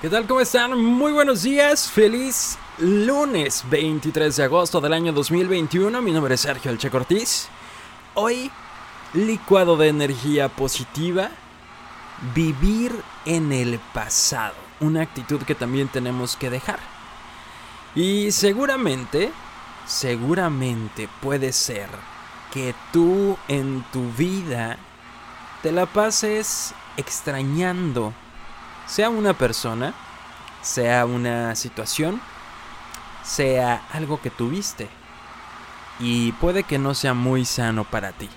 ¿Qué 0.00 0.08
tal? 0.08 0.26
¿Cómo 0.26 0.40
están? 0.40 0.78
Muy 0.82 1.12
buenos 1.12 1.42
días. 1.42 1.90
Feliz 1.90 2.56
lunes 2.78 3.62
23 3.68 4.36
de 4.36 4.44
agosto 4.44 4.80
del 4.80 4.94
año 4.94 5.12
2021. 5.12 6.00
Mi 6.00 6.12
nombre 6.12 6.36
es 6.36 6.40
Sergio 6.40 6.70
El 6.70 6.78
Ortiz. 6.96 7.48
Hoy, 8.14 8.50
licuado 9.12 9.76
de 9.76 9.88
energía 9.88 10.48
positiva. 10.48 11.30
Vivir 12.34 12.92
en 13.26 13.52
el 13.52 13.78
pasado. 13.92 14.54
Una 14.80 15.02
actitud 15.02 15.42
que 15.42 15.54
también 15.54 15.88
tenemos 15.88 16.36
que 16.36 16.48
dejar. 16.48 16.78
Y 17.94 18.32
seguramente, 18.32 19.30
seguramente 19.84 21.06
puede 21.20 21.52
ser 21.52 21.88
que 22.50 22.74
tú 22.92 23.36
en 23.48 23.84
tu 23.92 24.10
vida 24.12 24.78
te 25.64 25.72
la 25.72 25.86
pases 25.86 26.74
extrañando, 26.98 28.12
sea 28.86 29.08
una 29.08 29.32
persona, 29.32 29.94
sea 30.60 31.06
una 31.06 31.56
situación, 31.56 32.20
sea 33.24 33.82
algo 33.90 34.20
que 34.20 34.28
tuviste. 34.28 34.90
Y 35.98 36.32
puede 36.32 36.64
que 36.64 36.78
no 36.78 36.92
sea 36.94 37.14
muy 37.14 37.46
sano 37.46 37.84
para 37.84 38.12
ti. 38.12 38.28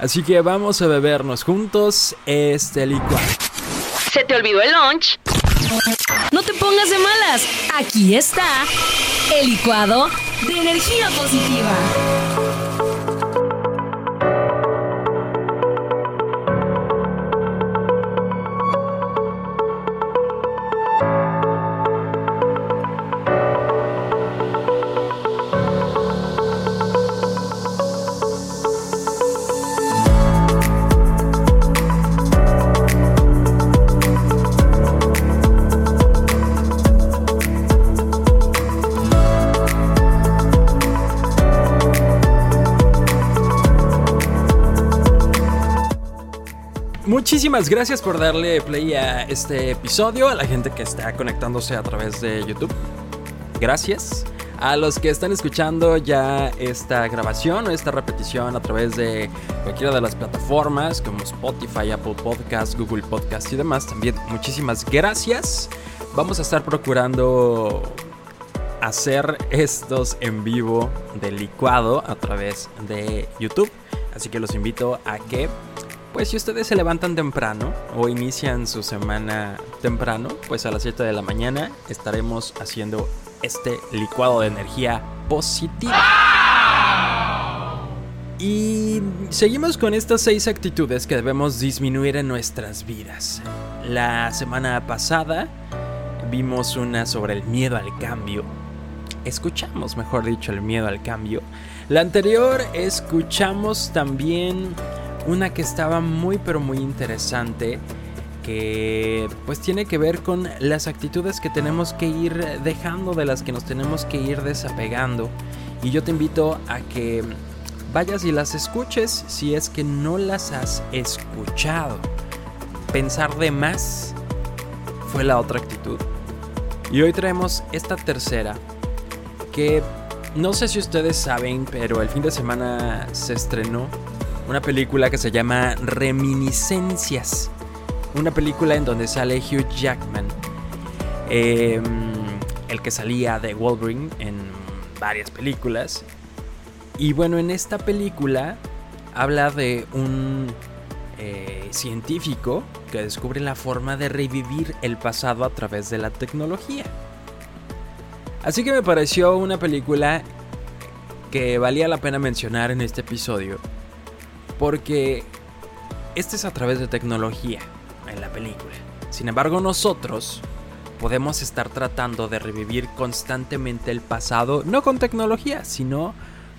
Así 0.00 0.24
que 0.24 0.40
vamos 0.40 0.82
a 0.82 0.88
bebernos 0.88 1.44
juntos 1.44 2.16
este 2.26 2.86
licuado. 2.86 3.28
¿Se 4.10 4.24
te 4.24 4.34
olvidó 4.34 4.60
el 4.60 4.72
lunch? 4.72 5.20
No 6.32 6.42
te 6.42 6.54
pongas 6.54 6.90
de 6.90 6.98
malas. 6.98 7.46
Aquí 7.76 8.16
está 8.16 8.64
el 9.32 9.50
licuado 9.50 10.08
de 10.44 10.58
energía 10.58 11.08
positiva. 11.10 12.67
Muchísimas 47.38 47.68
gracias 47.68 48.02
por 48.02 48.18
darle 48.18 48.60
play 48.60 48.94
a 48.94 49.22
este 49.22 49.70
episodio, 49.70 50.26
a 50.26 50.34
la 50.34 50.44
gente 50.44 50.72
que 50.72 50.82
está 50.82 51.12
conectándose 51.12 51.76
a 51.76 51.84
través 51.84 52.20
de 52.20 52.44
YouTube. 52.44 52.72
Gracias. 53.60 54.24
A 54.58 54.76
los 54.76 54.98
que 54.98 55.08
están 55.08 55.30
escuchando 55.30 55.98
ya 55.98 56.48
esta 56.58 57.06
grabación 57.06 57.68
o 57.68 57.70
esta 57.70 57.92
repetición 57.92 58.56
a 58.56 58.60
través 58.60 58.96
de 58.96 59.30
cualquiera 59.62 59.94
de 59.94 60.00
las 60.00 60.16
plataformas 60.16 61.00
como 61.00 61.22
Spotify, 61.22 61.92
Apple 61.92 62.16
Podcasts, 62.24 62.76
Google 62.76 63.04
Podcasts 63.04 63.52
y 63.52 63.56
demás, 63.56 63.86
también 63.86 64.16
muchísimas 64.30 64.84
gracias. 64.84 65.70
Vamos 66.16 66.40
a 66.40 66.42
estar 66.42 66.64
procurando 66.64 67.84
hacer 68.80 69.38
estos 69.50 70.16
en 70.18 70.42
vivo 70.42 70.90
de 71.20 71.30
licuado 71.30 72.02
a 72.04 72.16
través 72.16 72.68
de 72.88 73.28
YouTube. 73.38 73.70
Así 74.12 74.28
que 74.28 74.40
los 74.40 74.56
invito 74.56 74.98
a 75.04 75.20
que 75.20 75.48
pues 76.18 76.30
si 76.30 76.36
ustedes 76.36 76.66
se 76.66 76.74
levantan 76.74 77.14
temprano 77.14 77.72
o 77.96 78.08
inician 78.08 78.66
su 78.66 78.82
semana 78.82 79.56
temprano, 79.80 80.30
pues 80.48 80.66
a 80.66 80.72
las 80.72 80.82
7 80.82 81.04
de 81.04 81.12
la 81.12 81.22
mañana 81.22 81.70
estaremos 81.88 82.54
haciendo 82.60 83.08
este 83.40 83.78
licuado 83.92 84.40
de 84.40 84.48
energía 84.48 85.00
positiva. 85.28 85.94
Y 88.40 89.00
seguimos 89.30 89.78
con 89.78 89.94
estas 89.94 90.20
seis 90.20 90.48
actitudes 90.48 91.06
que 91.06 91.14
debemos 91.14 91.60
disminuir 91.60 92.16
en 92.16 92.26
nuestras 92.26 92.84
vidas. 92.84 93.40
La 93.84 94.32
semana 94.32 94.88
pasada 94.88 95.46
vimos 96.32 96.74
una 96.74 97.06
sobre 97.06 97.34
el 97.34 97.44
miedo 97.44 97.76
al 97.76 97.96
cambio. 98.00 98.42
Escuchamos, 99.24 99.96
mejor 99.96 100.24
dicho, 100.24 100.50
el 100.50 100.62
miedo 100.62 100.88
al 100.88 101.00
cambio. 101.00 101.42
La 101.88 102.00
anterior 102.00 102.60
escuchamos 102.74 103.92
también 103.94 104.74
una 105.28 105.52
que 105.52 105.62
estaba 105.62 106.00
muy 106.00 106.38
pero 106.38 106.58
muy 106.58 106.78
interesante 106.78 107.78
que 108.42 109.28
pues 109.44 109.60
tiene 109.60 109.84
que 109.84 109.98
ver 109.98 110.22
con 110.22 110.48
las 110.58 110.86
actitudes 110.86 111.38
que 111.38 111.50
tenemos 111.50 111.92
que 111.92 112.06
ir 112.06 112.62
dejando, 112.64 113.12
de 113.12 113.26
las 113.26 113.42
que 113.42 113.52
nos 113.52 113.64
tenemos 113.64 114.06
que 114.06 114.16
ir 114.16 114.40
desapegando. 114.40 115.28
Y 115.82 115.90
yo 115.90 116.02
te 116.02 116.12
invito 116.12 116.58
a 116.66 116.80
que 116.80 117.22
vayas 117.92 118.24
y 118.24 118.32
las 118.32 118.54
escuches 118.54 119.24
si 119.26 119.54
es 119.54 119.68
que 119.68 119.84
no 119.84 120.16
las 120.16 120.52
has 120.52 120.82
escuchado. 120.92 121.98
Pensar 122.90 123.36
de 123.36 123.50
más 123.50 124.14
fue 125.12 125.24
la 125.24 125.38
otra 125.38 125.60
actitud. 125.60 125.98
Y 126.90 127.02
hoy 127.02 127.12
traemos 127.12 127.62
esta 127.72 127.96
tercera 127.96 128.54
que 129.52 129.82
no 130.34 130.54
sé 130.54 130.68
si 130.68 130.78
ustedes 130.78 131.18
saben, 131.18 131.66
pero 131.70 132.00
el 132.00 132.08
fin 132.08 132.22
de 132.22 132.30
semana 132.30 133.08
se 133.12 133.34
estrenó 133.34 133.88
una 134.48 134.62
película 134.62 135.10
que 135.10 135.18
se 135.18 135.30
llama 135.30 135.74
Reminiscencias. 135.74 137.50
Una 138.14 138.30
película 138.30 138.74
en 138.76 138.86
donde 138.86 139.06
sale 139.06 139.38
Hugh 139.38 139.68
Jackman, 139.68 140.26
em, 141.28 141.84
el 142.68 142.80
que 142.80 142.90
salía 142.90 143.38
de 143.38 143.52
Wolverine 143.52 144.08
en 144.18 144.36
varias 144.98 145.30
películas. 145.30 146.02
Y 146.96 147.12
bueno, 147.12 147.36
en 147.36 147.50
esta 147.50 147.76
película 147.76 148.56
habla 149.14 149.50
de 149.50 149.86
un 149.92 150.46
eh, 151.18 151.68
científico 151.70 152.62
que 152.90 153.02
descubre 153.02 153.40
la 153.40 153.54
forma 153.54 153.98
de 153.98 154.08
revivir 154.08 154.74
el 154.80 154.96
pasado 154.96 155.44
a 155.44 155.50
través 155.50 155.90
de 155.90 155.98
la 155.98 156.08
tecnología. 156.08 156.84
Así 158.42 158.64
que 158.64 158.72
me 158.72 158.82
pareció 158.82 159.36
una 159.36 159.58
película 159.58 160.22
que 161.30 161.58
valía 161.58 161.86
la 161.86 161.98
pena 161.98 162.18
mencionar 162.18 162.70
en 162.70 162.80
este 162.80 163.02
episodio 163.02 163.58
porque 164.58 165.24
este 166.14 166.36
es 166.36 166.44
a 166.44 166.50
través 166.50 166.78
de 166.78 166.88
tecnología 166.88 167.60
en 168.08 168.20
la 168.20 168.28
película. 168.30 168.74
Sin 169.10 169.28
embargo, 169.28 169.60
nosotros 169.60 170.40
podemos 170.98 171.42
estar 171.42 171.68
tratando 171.68 172.28
de 172.28 172.38
revivir 172.38 172.88
constantemente 172.96 173.90
el 173.90 174.00
pasado, 174.00 174.62
no 174.64 174.82
con 174.82 174.98
tecnología, 174.98 175.64
sino 175.64 176.14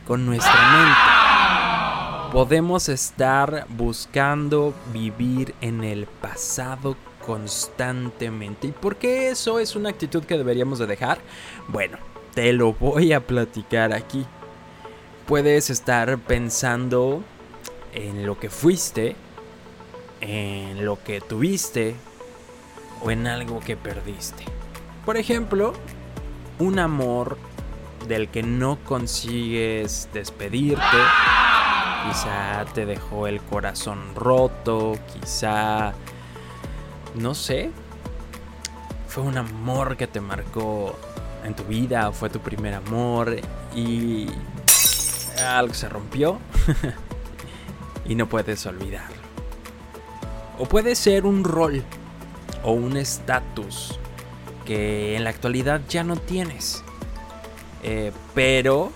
con 0.08 0.26
nuestra 0.26 0.72
mente. 0.78 2.32
Podemos 2.32 2.90
estar 2.90 3.66
buscando 3.70 4.74
vivir 4.94 5.54
en 5.62 5.84
el 5.84 6.06
pasado 6.06 6.96
constantemente. 7.26 8.68
¿Y 8.68 8.72
por 8.72 8.96
qué 8.96 9.30
eso 9.30 9.60
es 9.60 9.76
una 9.76 9.90
actitud 9.90 10.24
que 10.24 10.38
deberíamos 10.38 10.80
de 10.80 10.88
dejar? 10.88 11.20
Bueno, 11.68 11.98
te 12.34 12.54
lo 12.54 12.74
voy 12.74 13.14
a 13.14 13.26
platicar 13.26 13.94
aquí. 13.94 14.26
Puedes 15.28 15.70
estar 15.70 16.18
pensando 16.20 17.24
en 17.94 18.26
lo 18.26 18.40
que 18.40 18.50
fuiste, 18.50 19.16
en 20.22 20.86
lo 20.86 21.02
que 21.04 21.22
tuviste 21.22 21.96
o 23.02 23.12
en 23.12 23.28
algo 23.28 23.60
que 23.60 23.78
perdiste. 23.78 24.44
Por 25.06 25.18
ejemplo, 25.18 25.74
un 26.60 26.80
amor 26.80 27.38
del 28.08 28.30
que 28.30 28.44
no 28.44 28.78
consigues 28.84 30.10
despedirte. 30.14 30.98
Quizá 32.08 32.66
te 32.74 32.86
dejó 32.86 33.28
el 33.28 33.42
corazón 33.42 34.16
roto, 34.16 34.98
quizá, 35.14 35.94
no 37.16 37.36
sé, 37.36 37.72
fue 39.08 39.24
un 39.24 39.38
amor 39.38 39.98
que 39.98 40.08
te 40.08 40.22
marcó 40.22 40.98
en 41.44 41.56
tu 41.56 41.64
vida, 41.64 42.12
fue 42.12 42.30
tu 42.30 42.40
primer 42.40 42.74
amor 42.74 43.36
y 43.76 44.28
algo 45.46 45.74
se 45.74 45.90
rompió. 45.90 46.40
y 48.10 48.16
no 48.16 48.28
puedes 48.28 48.66
olvidarlo. 48.66 49.16
O 50.58 50.66
puede 50.66 50.96
ser 50.96 51.26
un 51.26 51.46
rol 51.46 51.84
o 52.64 52.74
un 52.74 52.98
estatus 52.98 53.98
que 54.66 55.16
en 55.16 55.24
la 55.24 55.30
actualidad 55.30 55.82
ya 55.88 56.04
no 56.04 56.18
tienes, 56.18 56.84
eh, 57.84 58.12
pero 58.34 58.92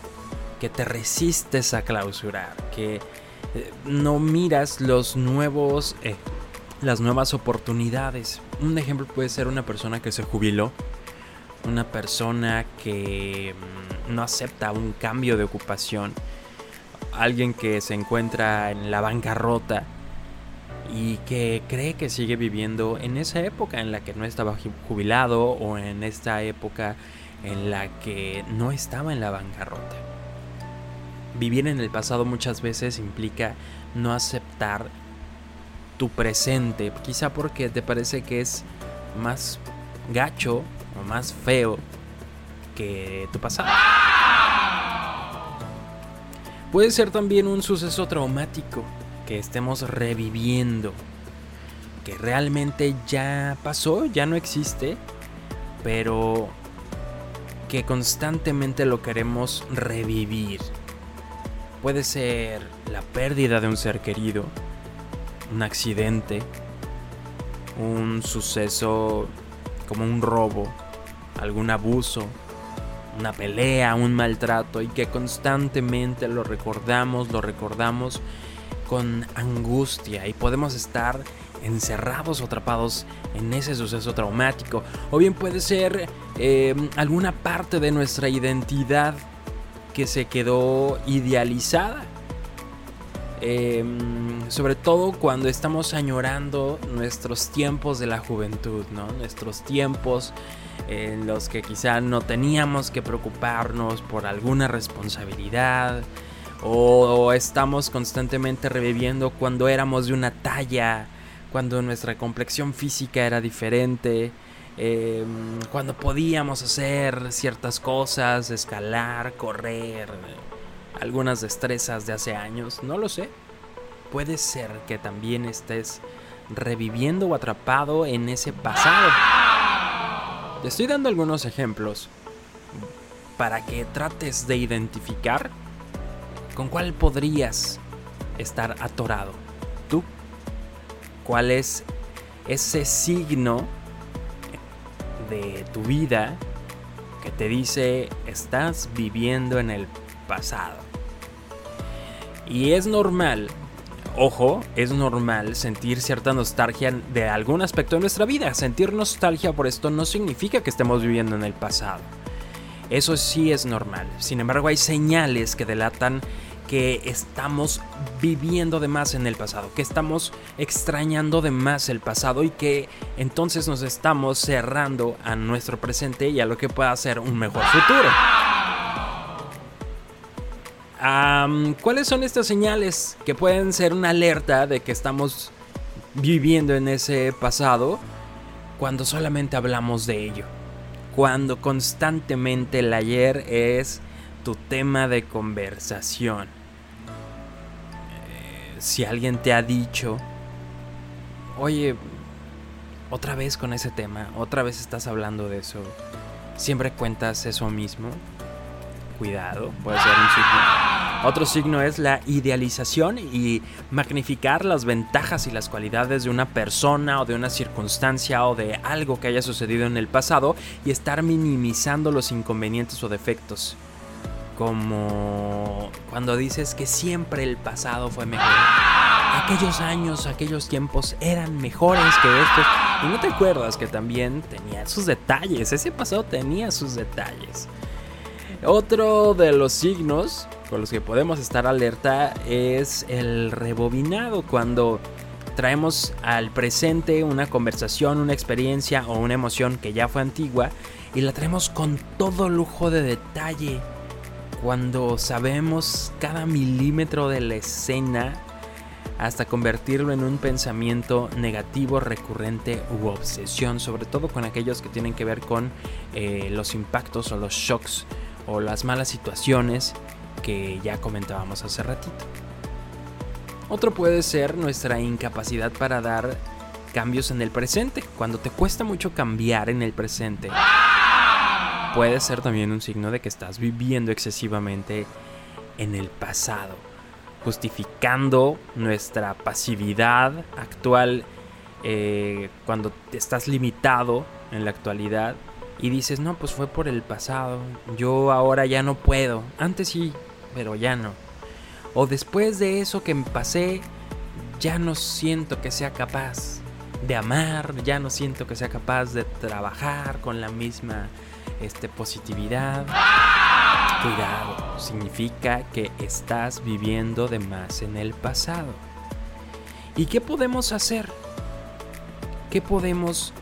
que 0.59 0.67
te 0.69 0.83
resistes 0.83 1.73
a 1.73 1.83
clausurar, 1.83 2.55
que 2.75 2.95
eh, 2.95 3.71
no 3.85 4.19
miras 4.19 4.81
los 4.81 5.15
nuevos, 5.15 5.95
eh, 6.03 6.15
las 6.81 6.99
nuevas 6.99 7.33
oportunidades. 7.33 8.41
Un 8.61 8.77
ejemplo 8.77 9.05
puede 9.05 9.29
ser 9.29 9.47
una 9.47 9.65
persona 9.65 10.01
que 10.01 10.11
se 10.11 10.23
jubiló, 10.23 10.71
una 11.65 11.85
persona 11.85 12.65
que 12.83 13.53
mm, 14.09 14.13
no 14.15 14.23
acepta 14.23 14.71
un 14.71 14.93
cambio 14.93 15.37
de 15.37 15.43
ocupación 15.43 16.13
alguien 17.17 17.53
que 17.53 17.81
se 17.81 17.93
encuentra 17.93 18.71
en 18.71 18.91
la 18.91 19.01
bancarrota 19.01 19.83
y 20.93 21.17
que 21.17 21.63
cree 21.67 21.93
que 21.93 22.09
sigue 22.09 22.35
viviendo 22.35 22.97
en 22.99 23.17
esa 23.17 23.39
época 23.41 23.79
en 23.81 23.91
la 23.91 24.01
que 24.01 24.13
no 24.13 24.25
estaba 24.25 24.55
jubilado 24.87 25.51
o 25.51 25.77
en 25.77 26.03
esta 26.03 26.41
época 26.43 26.95
en 27.43 27.71
la 27.71 27.87
que 27.99 28.43
no 28.49 28.71
estaba 28.71 29.13
en 29.13 29.19
la 29.19 29.31
bancarrota. 29.31 29.95
Vivir 31.39 31.67
en 31.67 31.79
el 31.79 31.89
pasado 31.89 32.25
muchas 32.25 32.61
veces 32.61 32.99
implica 32.99 33.55
no 33.95 34.13
aceptar 34.13 34.87
tu 35.97 36.09
presente, 36.09 36.91
quizá 37.03 37.33
porque 37.33 37.69
te 37.69 37.81
parece 37.81 38.21
que 38.21 38.41
es 38.41 38.63
más 39.21 39.59
gacho 40.11 40.63
o 40.99 41.03
más 41.07 41.33
feo 41.33 41.77
que 42.75 43.27
tu 43.31 43.39
pasado. 43.39 43.69
Puede 46.73 46.89
ser 46.89 47.11
también 47.11 47.45
un 47.45 47.61
suceso 47.61 48.07
traumático 48.07 48.83
que 49.27 49.37
estemos 49.37 49.87
reviviendo, 49.87 50.91
que 52.03 52.17
realmente 52.17 52.95
ya 53.05 53.55
pasó, 53.61 54.05
ya 54.05 54.25
no 54.25 54.35
existe, 54.35 54.97
pero 55.83 56.49
que 57.69 57.83
constantemente 57.83 58.87
lo 58.87 59.03
queremos 59.03 59.63
revivir. 59.71 60.61
Puede 61.83 62.03
ser 62.03 62.63
la 62.91 63.03
pérdida 63.03 63.61
de 63.61 63.67
un 63.67 63.77
ser 63.77 63.99
querido, 63.99 64.43
un 65.53 65.61
accidente, 65.61 66.41
un 67.79 68.23
suceso 68.23 69.27
como 69.87 70.05
un 70.05 70.23
robo, 70.23 70.73
algún 71.39 71.69
abuso, 71.69 72.25
una 73.17 73.33
pelea, 73.33 73.95
un 73.95 74.13
maltrato 74.13 74.81
y 74.81 74.87
que 74.87 75.07
constantemente 75.07 76.27
lo 76.27 76.43
recordamos, 76.43 77.31
lo 77.31 77.41
recordamos 77.41 78.21
con 78.87 79.25
angustia 79.35 80.27
y 80.27 80.33
podemos 80.33 80.75
estar 80.75 81.19
encerrados 81.63 82.41
o 82.41 82.45
atrapados 82.45 83.05
en 83.35 83.53
ese 83.53 83.75
suceso 83.75 84.13
traumático. 84.13 84.83
O 85.11 85.17
bien 85.17 85.33
puede 85.33 85.61
ser 85.61 86.07
em, 86.37 86.89
alguna 86.95 87.31
parte 87.31 87.79
de 87.79 87.91
nuestra 87.91 88.29
identidad 88.29 89.15
que 89.93 90.07
se 90.07 90.25
quedó 90.25 90.99
idealizada. 91.05 92.03
Em, 93.41 94.49
sobre 94.49 94.75
todo 94.75 95.11
cuando 95.11 95.49
estamos 95.49 95.93
añorando 95.93 96.79
nuestros 96.93 97.49
tiempos 97.49 97.99
de 97.99 98.07
la 98.07 98.19
juventud, 98.19 98.85
¿no? 98.91 99.07
Nuestros 99.13 99.63
tiempos 99.63 100.33
en 100.87 101.27
los 101.27 101.49
que 101.49 101.61
quizá 101.61 102.01
no 102.01 102.21
teníamos 102.21 102.91
que 102.91 103.01
preocuparnos 103.01 104.01
por 104.01 104.25
alguna 104.25 104.67
responsabilidad 104.67 106.03
o 106.61 107.33
estamos 107.33 107.89
constantemente 107.89 108.69
reviviendo 108.69 109.29
cuando 109.31 109.67
éramos 109.67 110.07
de 110.07 110.13
una 110.13 110.31
talla 110.31 111.07
cuando 111.53 111.83
nuestra 111.83 112.17
complexión 112.17 112.73
física 112.73 113.21
era 113.27 113.39
diferente, 113.39 114.31
em, 114.75 115.59
cuando 115.71 115.93
podíamos 115.93 116.63
hacer 116.63 117.31
ciertas 117.31 117.79
cosas, 117.79 118.49
escalar, 118.49 119.33
correr, 119.33 120.09
algunas 120.99 121.41
destrezas 121.41 122.07
de 122.07 122.13
hace 122.13 122.35
años, 122.35 122.81
no 122.81 122.97
lo 122.97 123.07
sé. 123.07 123.29
Puede 124.11 124.39
ser 124.39 124.71
que 124.87 124.97
también 124.97 125.45
estés 125.45 126.01
reviviendo 126.49 127.27
o 127.27 127.35
atrapado 127.35 128.07
en 128.07 128.29
ese 128.29 128.51
pasado. 128.51 129.09
Te 130.63 130.69
estoy 130.69 130.87
dando 130.87 131.09
algunos 131.09 131.45
ejemplos 131.45 132.09
para 133.37 133.63
que 133.63 133.85
trates 133.85 134.47
de 134.47 134.57
identificar 134.57 135.51
con 136.55 136.69
cuál 136.69 136.93
podrías 136.93 137.79
estar 138.39 138.75
atorado 138.79 139.43
cuál 141.23 141.51
es 141.51 141.83
ese 142.47 142.85
signo 142.85 143.65
de 145.29 145.65
tu 145.73 145.81
vida 145.81 146.35
que 147.23 147.31
te 147.31 147.47
dice 147.47 148.09
estás 148.27 148.89
viviendo 148.93 149.59
en 149.59 149.71
el 149.71 149.87
pasado. 150.27 150.77
Y 152.45 152.71
es 152.73 152.85
normal, 152.85 153.47
ojo, 154.17 154.61
es 154.75 154.91
normal 154.91 155.55
sentir 155.55 156.01
cierta 156.01 156.33
nostalgia 156.33 156.91
de 157.13 157.29
algún 157.29 157.61
aspecto 157.61 157.95
de 157.95 158.01
nuestra 158.01 158.25
vida. 158.25 158.53
Sentir 158.53 158.93
nostalgia 158.93 159.53
por 159.53 159.67
esto 159.67 159.89
no 159.89 160.05
significa 160.05 160.61
que 160.61 160.69
estemos 160.69 161.01
viviendo 161.01 161.35
en 161.35 161.43
el 161.43 161.53
pasado. 161.53 162.01
Eso 162.89 163.17
sí 163.17 163.51
es 163.51 163.65
normal. 163.65 164.07
Sin 164.19 164.39
embargo, 164.39 164.67
hay 164.67 164.77
señales 164.77 165.55
que 165.55 165.65
delatan 165.65 166.21
que 166.67 167.01
estamos 167.05 167.81
viviendo 168.21 168.79
de 168.79 168.87
más 168.87 169.13
en 169.15 169.27
el 169.27 169.35
pasado, 169.35 169.71
que 169.75 169.81
estamos 169.81 170.31
extrañando 170.57 171.41
de 171.41 171.51
más 171.51 171.89
el 171.89 171.99
pasado 171.99 172.43
y 172.43 172.49
que 172.49 172.89
entonces 173.17 173.67
nos 173.67 173.81
estamos 173.81 174.39
cerrando 174.39 175.17
a 175.23 175.35
nuestro 175.35 175.77
presente 175.79 176.29
y 176.29 176.39
a 176.39 176.45
lo 176.45 176.57
que 176.57 176.69
pueda 176.69 176.95
ser 176.95 177.19
un 177.19 177.37
mejor 177.37 177.63
futuro. 177.65 178.09
¿Cuáles 181.03 182.07
son 182.07 182.23
estas 182.23 182.47
señales 182.47 183.17
que 183.25 183.35
pueden 183.35 183.73
ser 183.73 183.91
una 183.91 184.11
alerta 184.11 184.67
de 184.67 184.79
que 184.79 184.93
estamos 184.93 185.51
viviendo 186.13 186.75
en 186.75 186.87
ese 186.87 187.33
pasado 187.37 187.99
cuando 188.79 189.03
solamente 189.03 189.57
hablamos 189.57 190.05
de 190.05 190.23
ello? 190.23 190.45
Cuando 191.13 191.59
constantemente 191.59 192.79
el 192.79 192.93
ayer 192.93 193.43
es 193.49 193.99
tu 194.45 194.55
tema 194.55 195.09
de 195.09 195.25
conversación. 195.25 196.43
Eh, 198.29 198.75
si 198.79 199.03
alguien 199.03 199.37
te 199.39 199.51
ha 199.51 199.61
dicho, 199.61 200.17
oye, 201.59 201.97
otra 203.09 203.35
vez 203.35 203.57
con 203.57 203.73
ese 203.73 203.91
tema, 203.91 204.29
otra 204.37 204.63
vez 204.63 204.79
estás 204.79 205.07
hablando 205.07 205.49
de 205.49 205.57
eso, 205.57 205.79
siempre 206.55 206.91
cuentas 206.91 207.45
eso 207.45 207.69
mismo, 207.69 208.07
cuidado, 209.19 209.71
puede 209.83 209.99
ser 209.99 210.11
un 210.11 210.29
signo. 210.29 210.82
Otro 211.23 211.45
signo 211.45 211.81
es 211.81 211.99
la 211.99 212.19
idealización 212.27 213.17
y 213.17 213.61
magnificar 213.91 214.65
las 214.65 214.83
ventajas 214.83 215.47
y 215.47 215.51
las 215.51 215.69
cualidades 215.69 216.25
de 216.25 216.29
una 216.29 216.49
persona 216.49 217.21
o 217.21 217.25
de 217.25 217.33
una 217.33 217.49
circunstancia 217.49 218.45
o 218.45 218.55
de 218.55 218.75
algo 218.83 219.19
que 219.19 219.29
haya 219.29 219.41
sucedido 219.41 219.85
en 219.85 219.95
el 219.95 220.07
pasado 220.07 220.55
y 220.83 220.91
estar 220.91 221.23
minimizando 221.23 222.11
los 222.11 222.31
inconvenientes 222.33 223.01
o 223.03 223.09
defectos 223.09 223.77
como 224.57 225.89
cuando 226.09 226.37
dices 226.37 226.75
que 226.75 226.85
siempre 226.85 227.43
el 227.43 227.57
pasado 227.57 228.09
fue 228.09 228.25
mejor. 228.25 228.45
Aquellos 229.43 229.81
años, 229.81 230.27
aquellos 230.27 230.69
tiempos 230.69 231.15
eran 231.19 231.57
mejores 231.57 232.13
que 232.21 232.41
estos. 232.41 232.65
Y 233.03 233.07
no 233.07 233.19
te 233.19 233.27
acuerdas 233.27 233.77
que 233.77 233.87
también 233.87 234.43
tenía 234.43 234.85
sus 234.85 235.05
detalles. 235.05 235.73
Ese 235.73 235.91
pasado 235.91 236.23
tenía 236.23 236.69
sus 236.69 236.95
detalles. 236.95 237.67
Otro 238.63 239.33
de 239.33 239.51
los 239.51 239.73
signos 239.73 240.47
con 240.69 240.81
los 240.81 240.89
que 240.89 241.01
podemos 241.01 241.39
estar 241.39 241.67
alerta 241.67 242.33
es 242.47 243.05
el 243.09 243.51
rebobinado. 243.51 244.41
Cuando 244.41 244.99
traemos 245.55 246.13
al 246.23 246.51
presente 246.51 247.23
una 247.23 247.47
conversación, 247.47 248.17
una 248.17 248.33
experiencia 248.33 249.05
o 249.07 249.17
una 249.17 249.35
emoción 249.35 249.77
que 249.77 249.93
ya 249.93 250.07
fue 250.07 250.21
antigua 250.21 250.69
y 251.13 251.21
la 251.21 251.31
traemos 251.31 251.69
con 251.69 251.99
todo 252.17 252.49
lujo 252.49 252.89
de 252.89 253.03
detalle 253.03 253.79
cuando 254.63 255.17
sabemos 255.17 256.11
cada 256.19 256.45
milímetro 256.45 257.27
de 257.27 257.41
la 257.41 257.55
escena 257.55 258.33
hasta 259.19 259.45
convertirlo 259.45 260.11
en 260.11 260.23
un 260.23 260.37
pensamiento 260.37 261.29
negativo 261.37 261.99
recurrente 261.99 262.81
u 263.01 263.07
obsesión, 263.07 263.79
sobre 263.79 264.05
todo 264.05 264.27
con 264.27 264.43
aquellos 264.43 264.81
que 264.81 264.89
tienen 264.89 265.13
que 265.13 265.25
ver 265.25 265.39
con 265.39 265.71
eh, 266.13 266.49
los 266.49 266.73
impactos 266.73 267.31
o 267.31 267.37
los 267.37 267.53
shocks 267.53 268.05
o 268.47 268.59
las 268.59 268.85
malas 268.85 269.09
situaciones 269.09 269.93
que 270.43 270.79
ya 270.83 271.01
comentábamos 271.01 271.63
hace 271.63 271.81
ratito. 271.81 272.13
Otro 273.69 273.91
puede 273.91 274.21
ser 274.21 274.55
nuestra 274.55 274.99
incapacidad 274.99 275.71
para 275.71 276.01
dar 276.01 276.37
cambios 276.93 277.31
en 277.31 277.41
el 277.41 277.49
presente, 277.49 278.03
cuando 278.19 278.37
te 278.37 278.51
cuesta 278.51 278.83
mucho 278.83 279.15
cambiar 279.15 279.71
en 279.71 279.81
el 279.81 279.93
presente 279.93 280.51
puede 281.93 282.19
ser 282.19 282.41
también 282.41 282.71
un 282.71 282.81
signo 282.81 283.11
de 283.11 283.21
que 283.21 283.29
estás 283.29 283.59
viviendo 283.59 284.11
excesivamente 284.11 285.05
en 285.77 285.95
el 285.95 286.07
pasado, 286.07 286.75
justificando 287.43 288.57
nuestra 288.75 289.35
pasividad 289.35 290.33
actual 290.57 291.23
eh, 291.83 292.49
cuando 292.65 292.91
estás 293.11 293.47
limitado 293.47 294.25
en 294.51 294.65
la 294.65 294.71
actualidad 294.71 295.35
y 295.79 295.89
dices, 295.89 296.19
no, 296.19 296.35
pues 296.35 296.51
fue 296.51 296.67
por 296.67 296.87
el 296.87 297.01
pasado, 297.01 297.59
yo 297.97 298.31
ahora 298.31 298.65
ya 298.65 298.81
no 298.83 298.95
puedo, 298.95 299.43
antes 299.57 299.89
sí, 299.89 300.13
pero 300.53 300.75
ya 300.75 300.95
no. 300.95 301.11
O 301.93 302.07
después 302.07 302.59
de 302.59 302.81
eso 302.81 303.03
que 303.03 303.13
me 303.13 303.23
pasé, 303.23 303.81
ya 304.59 304.79
no 304.79 304.95
siento 304.95 305.61
que 305.61 305.71
sea 305.71 305.91
capaz 305.91 306.61
de 307.07 307.15
amar, 307.15 307.75
ya 307.83 307.99
no 307.99 308.09
siento 308.09 308.47
que 308.47 308.55
sea 308.55 308.69
capaz 308.69 309.13
de 309.13 309.23
trabajar 309.23 310.19
con 310.21 310.41
la 310.41 310.49
misma 310.49 311.07
este, 311.61 311.89
positividad. 311.89 312.85
Cuidado, 314.01 314.79
significa 314.79 315.63
que 315.71 315.91
estás 315.99 316.63
viviendo 316.63 317.27
de 317.27 317.39
más 317.39 317.81
en 317.81 317.97
el 317.97 318.13
pasado. 318.13 318.73
¿Y 319.95 320.07
qué 320.07 320.21
podemos 320.21 320.71
hacer? 320.71 321.09
¿Qué 322.49 322.61
podemos 322.61 323.33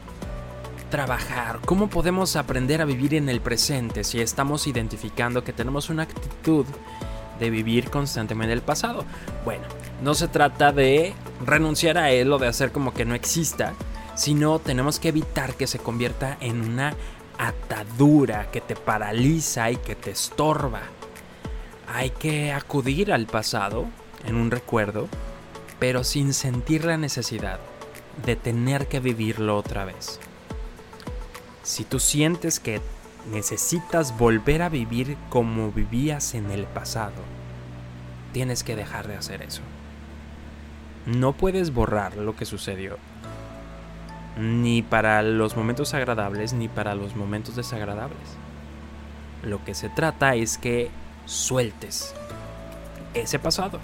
trabajar? 0.92 1.60
¿Cómo 1.66 1.90
podemos 1.90 2.36
aprender 2.36 2.82
a 2.82 2.86
vivir 2.86 3.16
en 3.16 3.30
el 3.30 3.42
presente 3.42 4.04
si 4.04 4.22
estamos 4.22 4.68
identificando 4.68 5.44
que 5.44 5.54
tenemos 5.54 5.90
una 5.90 6.04
actitud 6.04 6.68
de 7.40 7.50
vivir 7.50 7.90
constantemente 7.90 8.54
el 8.54 8.62
pasado? 8.62 9.04
Bueno, 9.44 9.64
no 10.04 10.14
se 10.14 10.28
trata 10.28 10.72
de 10.72 11.16
renunciar 11.44 11.98
a 11.98 12.12
él 12.12 12.32
o 12.32 12.38
de 12.38 12.48
hacer 12.48 12.72
como 12.72 12.94
que 12.94 13.06
no 13.06 13.16
exista, 13.16 13.74
sino 14.14 14.60
tenemos 14.60 15.00
que 15.00 15.10
evitar 15.10 15.56
que 15.56 15.66
se 15.66 15.80
convierta 15.80 16.38
en 16.40 16.62
una 16.62 16.94
atadura 17.40 18.52
que 18.52 18.62
te 18.62 18.76
paraliza 18.76 19.72
y 19.72 19.78
que 19.78 19.96
te 19.96 20.12
estorba. 20.12 20.82
Hay 21.88 22.12
que 22.12 22.54
acudir 22.54 23.12
al 23.12 23.26
pasado 23.26 23.88
en 24.26 24.36
un 24.36 24.52
recuerdo, 24.52 25.08
pero 25.80 26.04
sin 26.04 26.34
sentir 26.34 26.86
la 26.86 26.98
necesidad 26.98 27.60
de 28.26 28.36
tener 28.36 28.88
que 28.88 29.00
vivirlo 29.00 29.58
otra 29.58 29.86
vez. 29.86 30.20
Si 31.63 31.84
tú 31.84 32.00
sientes 32.00 32.60
que 32.60 32.82
necesitas 33.32 34.18
volver 34.18 34.63
a 34.63 34.70
vivir 34.70 35.15
como 35.30 35.72
vivías 35.72 36.34
en 36.34 36.50
el 36.50 36.65
pasado, 36.65 37.22
tienes 38.34 38.63
que 38.63 38.75
dejar 38.75 39.08
de 39.08 39.15
hacer 39.15 39.41
eso. 39.44 39.62
No 41.06 41.34
puedes 41.34 41.74
borrar 41.74 42.18
lo 42.18 42.36
que 42.36 42.46
sucedió, 42.46 42.98
ni 44.38 44.82
para 44.82 45.22
los 45.22 45.56
momentos 45.56 45.94
agradables 45.94 46.53
ni 46.53 46.68
para 46.68 46.96
los 46.96 47.15
momentos 47.15 47.56
desagradables. 47.56 48.18
Lo 49.44 49.63
que 49.63 49.74
se 49.74 49.89
trata 49.89 50.36
es 50.36 50.58
que 50.58 50.89
sueltes 51.25 52.13
ese 53.13 53.39
pasado. 53.39 53.80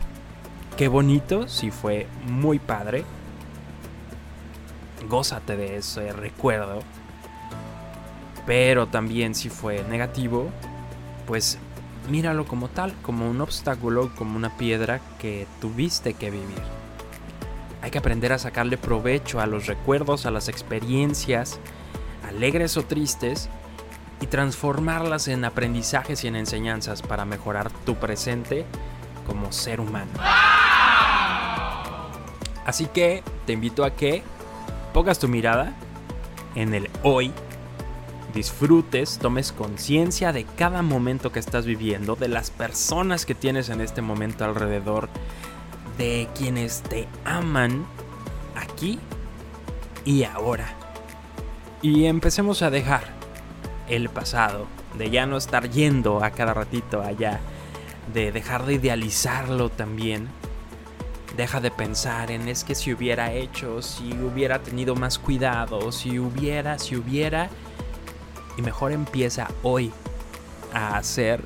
Qué 0.78 0.88
bonito, 0.88 1.48
si 1.48 1.72
fue 1.72 2.08
muy 2.26 2.60
padre. 2.60 3.04
Gózate 5.10 5.58
de 5.58 5.78
ese 5.78 6.14
recuerdo. 6.14 6.82
Pero 8.48 8.88
también 8.88 9.36
si 9.36 9.50
fue 9.50 9.84
negativo, 9.84 10.50
pues 11.28 11.60
míralo 12.10 12.46
como 12.46 12.70
tal, 12.70 12.94
como 13.04 13.30
un 13.30 13.42
obstáculo, 13.42 14.10
como 14.16 14.36
una 14.38 14.58
piedra 14.58 15.02
que 15.20 15.46
tuviste 15.62 16.16
que 16.16 16.32
vivir. 16.32 16.64
Hay 17.84 17.92
que 17.92 18.00
aprender 18.00 18.34
a 18.34 18.40
sacarle 18.40 18.78
provecho 18.78 19.40
a 19.40 19.46
los 19.46 19.68
recuerdos, 19.68 20.26
a 20.26 20.32
las 20.32 20.48
experiencias, 20.48 21.60
alegres 22.28 22.76
o 22.78 22.84
tristes, 22.84 23.50
y 24.20 24.28
transformarlas 24.28 25.28
en 25.28 25.46
aprendizajes 25.46 26.24
y 26.24 26.28
en 26.28 26.36
enseñanzas 26.36 27.02
para 27.02 27.26
mejorar 27.26 27.70
tu 27.86 27.96
presente 27.96 28.66
como 29.26 29.52
ser 29.52 29.80
humano. 29.80 30.12
Así 32.66 32.88
que 32.88 33.24
te 33.46 33.54
invito 33.54 33.86
a 33.86 33.92
que 33.92 34.24
pongas 34.94 35.20
tu 35.20 35.28
mirada 35.28 35.74
en 36.56 36.74
el 36.74 36.90
hoy, 37.04 37.32
disfrutes, 38.38 39.18
tomes 39.18 39.52
conciencia 39.52 40.32
de 40.32 40.46
cada 40.46 40.84
momento 40.84 41.32
que 41.32 41.40
estás 41.40 41.66
viviendo, 41.66 42.16
de 42.16 42.28
las 42.28 42.52
personas 42.52 43.26
que 43.26 43.34
tienes 43.34 43.70
en 43.70 43.82
este 43.82 44.04
momento 44.04 44.46
alrededor, 44.46 45.10
de 45.98 46.30
quienes 46.38 46.84
te 46.84 47.08
aman 47.26 47.88
aquí 48.56 49.00
y 50.06 50.24
ahora. 50.24 50.68
Y 51.82 52.06
empecemos 52.06 52.62
a 52.62 52.70
dejar 52.70 53.06
el 53.90 54.08
pasado, 54.10 54.68
de 55.00 55.10
ya 55.10 55.26
no 55.26 55.38
estar 55.38 55.72
yendo 55.72 56.24
a 56.24 56.30
cada 56.30 56.54
ratito 56.54 57.02
allá, 57.02 57.40
de 58.14 58.32
dejar 58.32 58.68
de 58.68 58.76
idealizarlo 58.76 59.70
también. 59.70 60.28
Deja 61.36 61.60
de 61.60 61.72
pensar 61.72 62.30
en 62.30 62.48
es 62.48 62.64
que 62.64 62.76
si 62.76 62.94
hubiera 62.94 63.34
hecho, 63.34 63.82
si 63.82 64.14
hubiera 64.14 64.60
tenido 64.60 64.96
más 64.96 65.18
cuidado, 65.18 65.92
si 65.92 66.20
hubiera, 66.20 66.78
si 66.78 66.96
hubiera. 66.96 67.50
Y 68.58 68.62
mejor 68.62 68.92
empieza 68.92 69.48
hoy 69.64 69.94
a 70.74 70.98
hacer 70.98 71.42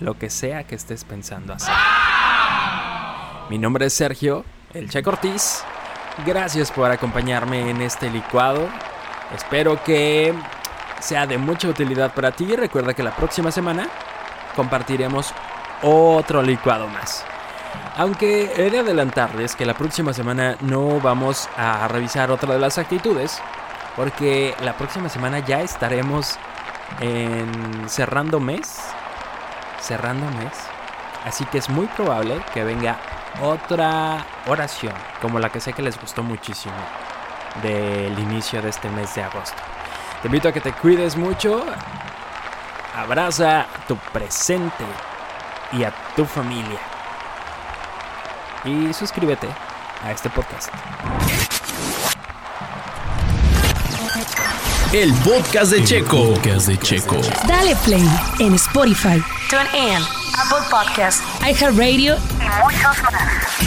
lo 0.00 0.18
que 0.18 0.30
sea 0.30 0.64
que 0.64 0.74
estés 0.74 1.04
pensando 1.04 1.52
hacer. 1.52 1.74
Mi 3.50 3.58
nombre 3.58 3.86
es 3.86 3.92
Sergio, 3.94 4.44
el 4.74 4.88
Che 4.88 5.02
Ortiz. 5.04 5.62
Gracias 6.26 6.72
por 6.72 6.90
acompañarme 6.90 7.70
en 7.70 7.80
este 7.80 8.10
licuado. 8.10 8.68
Espero 9.34 9.82
que 9.84 10.34
sea 11.00 11.26
de 11.26 11.38
mucha 11.38 11.68
utilidad 11.68 12.14
para 12.14 12.32
ti. 12.32 12.56
Recuerda 12.56 12.94
que 12.94 13.02
la 13.02 13.14
próxima 13.14 13.52
semana 13.52 13.88
compartiremos 14.56 15.32
otro 15.82 16.42
licuado 16.42 16.88
más. 16.88 17.24
Aunque 17.96 18.52
he 18.56 18.70
de 18.70 18.78
adelantarles 18.78 19.54
que 19.54 19.66
la 19.66 19.74
próxima 19.74 20.12
semana 20.12 20.56
no 20.60 21.00
vamos 21.00 21.48
a 21.56 21.86
revisar 21.88 22.30
otra 22.30 22.54
de 22.54 22.60
las 22.60 22.78
actitudes, 22.78 23.40
porque 23.98 24.54
la 24.62 24.74
próxima 24.74 25.08
semana 25.08 25.40
ya 25.40 25.60
estaremos 25.60 26.38
en 27.00 27.88
cerrando 27.88 28.38
mes, 28.38 28.78
cerrando 29.80 30.24
mes, 30.38 30.52
así 31.24 31.44
que 31.46 31.58
es 31.58 31.68
muy 31.68 31.86
probable 31.88 32.40
que 32.54 32.62
venga 32.62 32.96
otra 33.42 34.24
oración, 34.46 34.94
como 35.20 35.40
la 35.40 35.50
que 35.50 35.58
sé 35.58 35.72
que 35.72 35.82
les 35.82 36.00
gustó 36.00 36.22
muchísimo 36.22 36.76
del 37.60 38.16
inicio 38.20 38.62
de 38.62 38.68
este 38.68 38.88
mes 38.88 39.12
de 39.16 39.24
agosto. 39.24 39.60
Te 40.22 40.28
invito 40.28 40.48
a 40.48 40.52
que 40.52 40.60
te 40.60 40.72
cuides 40.74 41.16
mucho, 41.16 41.64
abraza 42.96 43.66
tu 43.88 43.96
presente 43.96 44.84
y 45.72 45.82
a 45.82 45.92
tu 46.14 46.24
familia. 46.24 46.78
Y 48.64 48.92
suscríbete 48.94 49.48
a 50.04 50.12
este 50.12 50.30
podcast. 50.30 50.72
El 54.92 55.12
podcast 55.16 55.70
de 55.70 55.84
Checo. 55.84 56.32
Podcast 56.32 56.66
de 56.66 56.78
Checo. 56.78 57.20
Dale 57.46 57.76
play 57.84 58.08
en 58.38 58.54
Spotify, 58.54 59.22
TuneIn, 59.50 60.02
Apple 60.34 60.66
Podcast, 60.70 61.22
iHeartRadio 61.42 62.16
y 62.16 62.62
muchos 62.64 63.02
más. 63.02 63.57